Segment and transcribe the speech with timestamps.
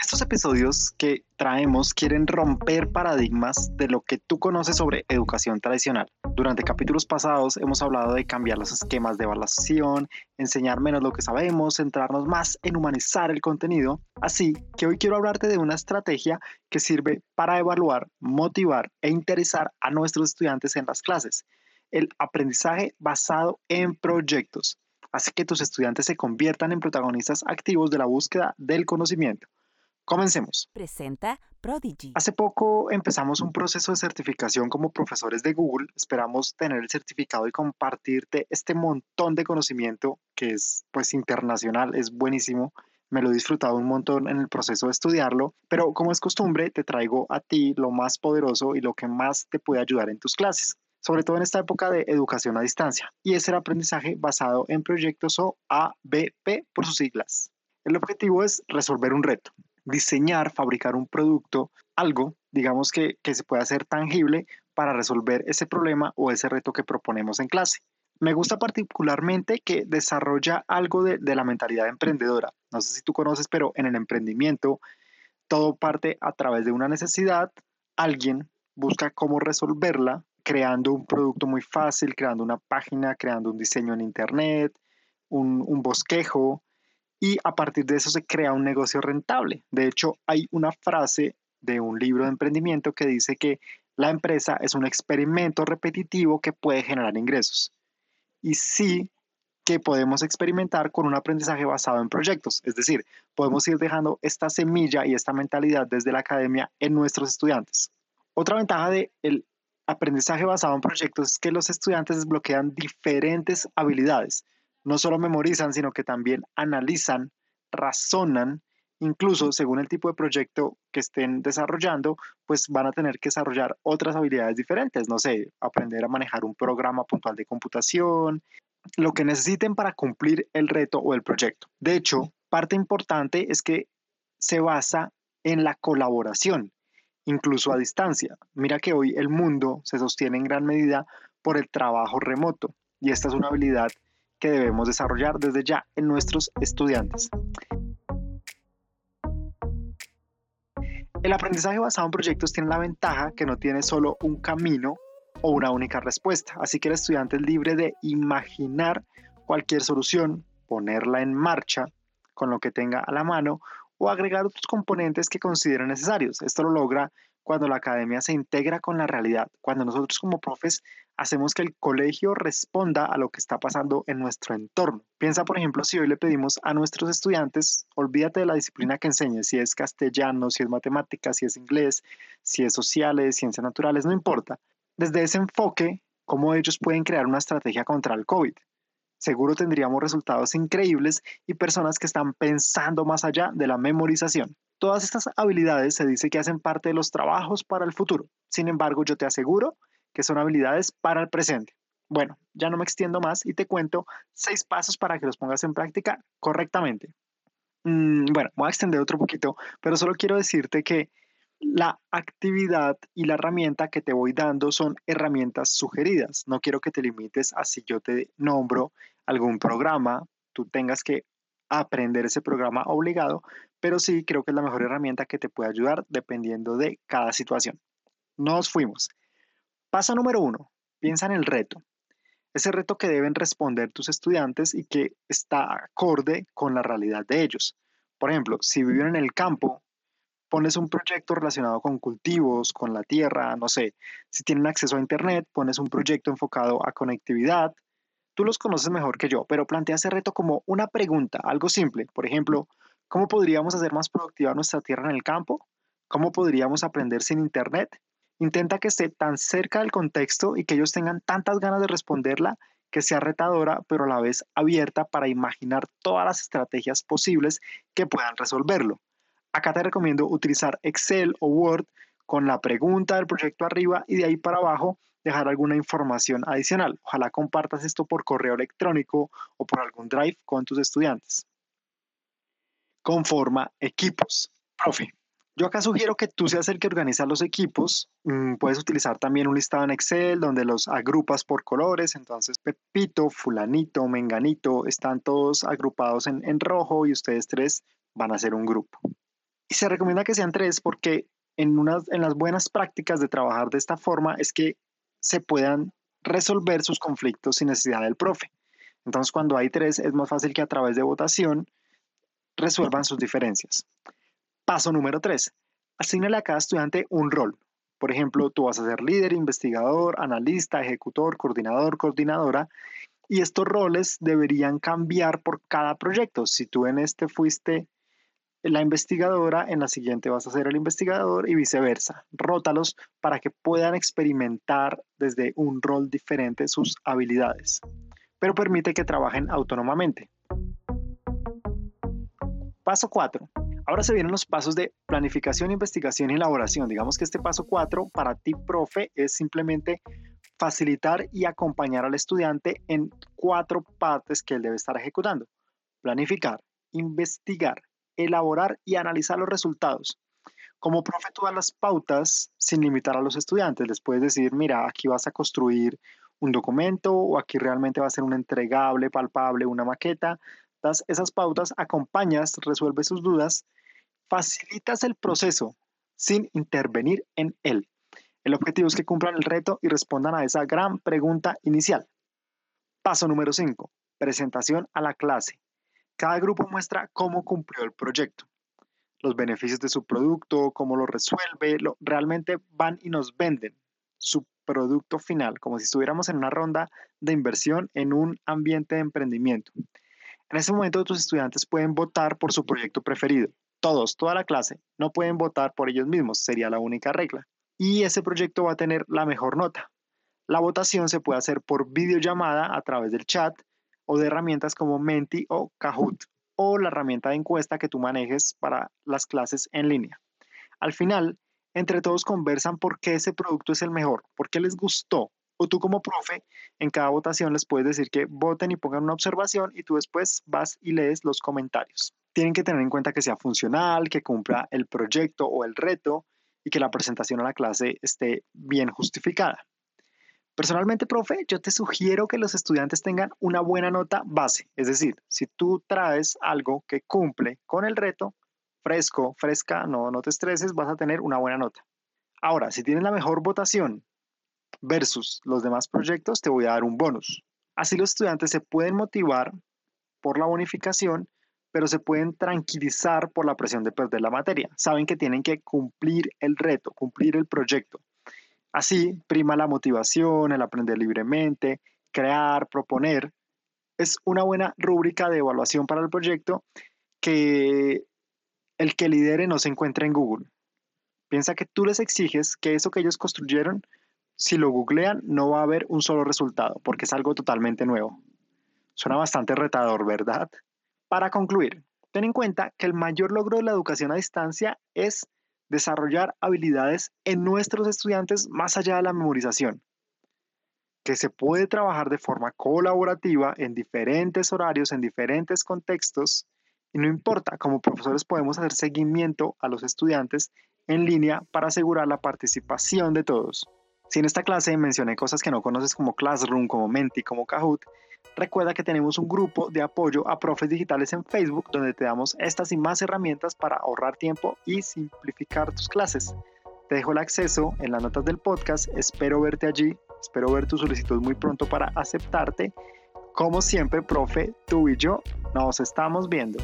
[0.00, 6.08] Estos episodios que traemos quieren romper paradigmas de lo que tú conoces sobre educación tradicional.
[6.36, 11.20] Durante capítulos pasados hemos hablado de cambiar los esquemas de evaluación, enseñar menos lo que
[11.20, 14.00] sabemos, centrarnos más en humanizar el contenido.
[14.22, 16.38] Así que hoy quiero hablarte de una estrategia
[16.70, 21.44] que sirve para evaluar, motivar e interesar a nuestros estudiantes en las clases.
[21.90, 24.78] El aprendizaje basado en proyectos
[25.10, 29.48] hace que tus estudiantes se conviertan en protagonistas activos de la búsqueda del conocimiento.
[30.08, 30.70] Comencemos.
[30.72, 32.12] Presenta Prodigy.
[32.14, 35.88] Hace poco empezamos un proceso de certificación como profesores de Google.
[35.94, 42.10] Esperamos tener el certificado y compartirte este montón de conocimiento que es pues internacional, es
[42.10, 42.72] buenísimo.
[43.10, 46.70] Me lo he disfrutado un montón en el proceso de estudiarlo, pero como es costumbre,
[46.70, 50.18] te traigo a ti lo más poderoso y lo que más te puede ayudar en
[50.18, 54.16] tus clases sobre todo en esta época de educación a distancia, y es el aprendizaje
[54.18, 57.52] basado en proyectos o ABP por sus siglas.
[57.84, 59.52] El objetivo es resolver un reto,
[59.88, 65.66] diseñar, fabricar un producto, algo, digamos que, que se pueda hacer tangible para resolver ese
[65.66, 67.78] problema o ese reto que proponemos en clase.
[68.20, 72.52] Me gusta particularmente que desarrolla algo de, de, la mentalidad emprendedora.
[72.72, 74.80] No sé si tú conoces, pero en el emprendimiento
[75.48, 77.50] todo parte a través de una necesidad.
[77.96, 83.94] Alguien busca cómo resolverla, creando un producto muy fácil, creando una página, creando un diseño
[83.94, 84.72] en Internet,
[85.28, 86.62] un, un bosquejo,
[87.20, 89.64] y a partir de eso se crea un negocio rentable.
[89.70, 93.58] De hecho, hay una frase de un libro de emprendimiento que dice que
[93.96, 97.72] la empresa es un experimento repetitivo que puede generar ingresos.
[98.40, 99.10] Y sí
[99.64, 104.48] que podemos experimentar con un aprendizaje basado en proyectos, es decir, podemos ir dejando esta
[104.48, 107.90] semilla y esta mentalidad desde la academia en nuestros estudiantes.
[108.32, 109.44] Otra ventaja del
[109.86, 114.44] aprendizaje basado en proyectos es que los estudiantes desbloquean diferentes habilidades
[114.88, 117.30] no solo memorizan, sino que también analizan,
[117.70, 118.62] razonan,
[119.00, 123.76] incluso según el tipo de proyecto que estén desarrollando, pues van a tener que desarrollar
[123.82, 128.42] otras habilidades diferentes, no sé, aprender a manejar un programa puntual de computación,
[128.96, 131.68] lo que necesiten para cumplir el reto o el proyecto.
[131.78, 133.88] De hecho, parte importante es que
[134.38, 135.12] se basa
[135.44, 136.72] en la colaboración,
[137.26, 138.38] incluso a distancia.
[138.54, 141.06] Mira que hoy el mundo se sostiene en gran medida
[141.42, 143.90] por el trabajo remoto y esta es una habilidad
[144.38, 147.28] que debemos desarrollar desde ya en nuestros estudiantes.
[151.22, 154.96] El aprendizaje basado en proyectos tiene la ventaja que no tiene solo un camino
[155.42, 159.04] o una única respuesta, así que el estudiante es libre de imaginar
[159.46, 161.86] cualquier solución, ponerla en marcha
[162.34, 163.60] con lo que tenga a la mano
[163.98, 166.40] o agregar otros componentes que considere necesarios.
[166.42, 170.82] Esto lo logra cuando la academia se integra con la realidad, cuando nosotros como profes
[171.16, 175.02] hacemos que el colegio responda a lo que está pasando en nuestro entorno.
[175.18, 179.08] Piensa, por ejemplo, si hoy le pedimos a nuestros estudiantes, olvídate de la disciplina que
[179.08, 182.04] enseñes, si es castellano, si es matemáticas, si es inglés,
[182.42, 184.60] si es sociales, ciencias naturales, no importa.
[184.96, 188.52] Desde ese enfoque, cómo ellos pueden crear una estrategia contra el COVID.
[189.18, 194.56] Seguro tendríamos resultados increíbles y personas que están pensando más allá de la memorización.
[194.78, 198.26] Todas estas habilidades se dice que hacen parte de los trabajos para el futuro.
[198.48, 199.76] Sin embargo, yo te aseguro
[200.14, 201.74] que son habilidades para el presente.
[202.08, 205.64] Bueno, ya no me extiendo más y te cuento seis pasos para que los pongas
[205.64, 207.12] en práctica correctamente.
[207.84, 211.10] Mm, bueno, voy a extender otro poquito, pero solo quiero decirte que
[211.60, 216.44] la actividad y la herramienta que te voy dando son herramientas sugeridas.
[216.46, 218.92] No quiero que te limites a si yo te nombro
[219.26, 221.24] algún programa, tú tengas que
[221.68, 223.42] aprender ese programa obligado,
[223.80, 227.32] pero sí creo que es la mejor herramienta que te puede ayudar dependiendo de cada
[227.32, 227.78] situación.
[228.36, 229.08] Nos fuimos.
[229.90, 230.70] Paso número uno,
[231.00, 231.82] piensa en el reto.
[232.54, 237.42] Ese reto que deben responder tus estudiantes y que está acorde con la realidad de
[237.42, 237.76] ellos.
[238.18, 239.82] Por ejemplo, si viven en el campo,
[240.48, 243.94] pones un proyecto relacionado con cultivos, con la tierra, no sé.
[244.30, 247.74] Si tienen acceso a Internet, pones un proyecto enfocado a conectividad,
[248.38, 252.06] Tú los conoces mejor que yo, pero plantea ese reto como una pregunta, algo simple.
[252.06, 252.68] Por ejemplo,
[253.08, 255.66] ¿cómo podríamos hacer más productiva nuestra tierra en el campo?
[256.06, 258.00] ¿Cómo podríamos aprender sin Internet?
[258.38, 262.60] Intenta que esté tan cerca del contexto y que ellos tengan tantas ganas de responderla
[262.92, 267.58] que sea retadora, pero a la vez abierta para imaginar todas las estrategias posibles
[267.92, 269.00] que puedan resolverlo.
[269.52, 271.86] Acá te recomiendo utilizar Excel o Word
[272.26, 276.98] con la pregunta del proyecto arriba y de ahí para abajo dejar alguna información adicional.
[277.02, 281.46] Ojalá compartas esto por correo electrónico o por algún drive con tus estudiantes.
[283.02, 284.50] Conforma equipos.
[284.76, 285.12] Profe,
[285.56, 288.08] yo acá sugiero que tú seas el que organiza los equipos.
[288.24, 292.14] Mm, puedes utilizar también un listado en Excel donde los agrupas por colores.
[292.14, 297.82] Entonces, Pepito, Fulanito, Menganito están todos agrupados en, en rojo y ustedes tres
[298.14, 299.00] van a ser un grupo.
[299.68, 301.26] Y se recomienda que sean tres porque
[301.56, 304.76] en, unas, en las buenas prácticas de trabajar de esta forma es que
[305.20, 305.92] se puedan
[306.22, 308.50] resolver sus conflictos sin necesidad del profe.
[309.04, 311.66] Entonces, cuando hay tres, es más fácil que a través de votación
[312.56, 313.86] resuelvan sus diferencias.
[314.64, 315.52] Paso número tres.
[315.96, 317.56] Asignale a cada estudiante un rol.
[317.98, 322.68] Por ejemplo, tú vas a ser líder, investigador, analista, ejecutor, coordinador, coordinadora.
[323.28, 326.46] Y estos roles deberían cambiar por cada proyecto.
[326.46, 327.86] Si tú en este fuiste
[328.62, 332.24] la investigadora, en la siguiente vas a ser el investigador y viceversa.
[332.32, 337.80] Rótalos para que puedan experimentar desde un rol diferente sus habilidades,
[338.38, 340.28] pero permite que trabajen autónomamente.
[342.82, 343.48] Paso 4.
[343.86, 346.88] Ahora se vienen los pasos de planificación, investigación y elaboración.
[346.88, 350.02] Digamos que este paso 4 para ti, profe, es simplemente
[350.58, 355.46] facilitar y acompañar al estudiante en cuatro partes que él debe estar ejecutando.
[356.02, 356.60] Planificar,
[356.92, 357.82] investigar,
[358.18, 360.18] elaborar y analizar los resultados.
[360.78, 363.88] Como profe, tú das las pautas sin limitar a los estudiantes.
[363.88, 365.98] Les puedes decir, mira, aquí vas a construir
[366.40, 370.38] un documento o aquí realmente va a ser un entregable, palpable, una maqueta.
[370.82, 373.64] Das esas pautas, acompañas, resuelves sus dudas
[374.28, 375.74] facilitas el proceso
[376.16, 377.88] sin intervenir en él.
[378.44, 382.06] El objetivo es que cumplan el reto y respondan a esa gran pregunta inicial.
[383.02, 383.90] Paso número 5.
[384.18, 385.58] Presentación a la clase.
[386.18, 388.44] Cada grupo muestra cómo cumplió el proyecto,
[389.20, 393.78] los beneficios de su producto, cómo lo resuelve, lo, realmente van y nos venden
[394.16, 399.02] su producto final, como si estuviéramos en una ronda de inversión en un ambiente de
[399.02, 399.70] emprendimiento.
[399.76, 404.80] En ese momento tus estudiantes pueden votar por su proyecto preferido, todos, toda la clase,
[404.98, 407.46] no pueden votar por ellos mismos, sería la única regla.
[407.78, 409.92] Y ese proyecto va a tener la mejor nota.
[410.48, 413.54] La votación se puede hacer por videollamada a través del chat
[414.08, 416.24] o de herramientas como Menti o Kahoot
[416.56, 420.20] o la herramienta de encuesta que tú manejes para las clases en línea.
[420.80, 421.38] Al final,
[421.74, 425.30] entre todos conversan por qué ese producto es el mejor, por qué les gustó.
[425.56, 426.44] O tú como profe,
[426.78, 430.42] en cada votación les puedes decir que voten y pongan una observación y tú después
[430.46, 434.68] vas y lees los comentarios tienen que tener en cuenta que sea funcional, que cumpla
[434.70, 436.24] el proyecto o el reto
[436.62, 439.66] y que la presentación a la clase esté bien justificada.
[440.58, 445.14] Personalmente, profe, yo te sugiero que los estudiantes tengan una buena nota base, es decir,
[445.28, 448.34] si tú traes algo que cumple con el reto,
[448.82, 451.86] fresco, fresca, no, no te estreses, vas a tener una buena nota.
[452.42, 454.02] Ahora, si tienes la mejor votación
[454.80, 457.44] versus los demás proyectos, te voy a dar un bonus.
[457.76, 459.52] Así los estudiantes se pueden motivar
[460.20, 461.28] por la bonificación
[461.70, 464.68] pero se pueden tranquilizar por la presión de perder la materia.
[464.76, 468.00] Saben que tienen que cumplir el reto, cumplir el proyecto.
[468.72, 471.80] Así prima la motivación, el aprender libremente,
[472.12, 473.32] crear, proponer.
[473.96, 476.64] Es una buena rúbrica de evaluación para el proyecto
[477.20, 478.04] que
[478.78, 480.46] el que lidere no se encuentra en Google.
[481.28, 483.82] Piensa que tú les exiges que eso que ellos construyeron,
[484.36, 488.22] si lo googlean, no va a haber un solo resultado, porque es algo totalmente nuevo.
[488.94, 490.48] Suena bastante retador, ¿verdad?
[491.08, 491.82] Para concluir,
[492.12, 495.26] ten en cuenta que el mayor logro de la educación a distancia es
[495.68, 499.82] desarrollar habilidades en nuestros estudiantes más allá de la memorización,
[501.04, 506.46] que se puede trabajar de forma colaborativa en diferentes horarios, en diferentes contextos,
[506.92, 510.50] y no importa, como profesores podemos hacer seguimiento a los estudiantes
[510.86, 513.66] en línea para asegurar la participación de todos.
[514.10, 517.82] Si en esta clase mencioné cosas que no conoces como Classroom, como Menti, como Kahoot,
[518.36, 522.36] recuerda que tenemos un grupo de apoyo a profes digitales en Facebook donde te damos
[522.38, 526.34] estas y más herramientas para ahorrar tiempo y simplificar tus clases.
[526.88, 530.78] Te dejo el acceso en las notas del podcast, espero verte allí, espero ver tu
[530.78, 532.72] solicitud muy pronto para aceptarte.
[533.34, 535.22] Como siempre, profe, tú y yo
[535.54, 536.58] nos estamos viendo.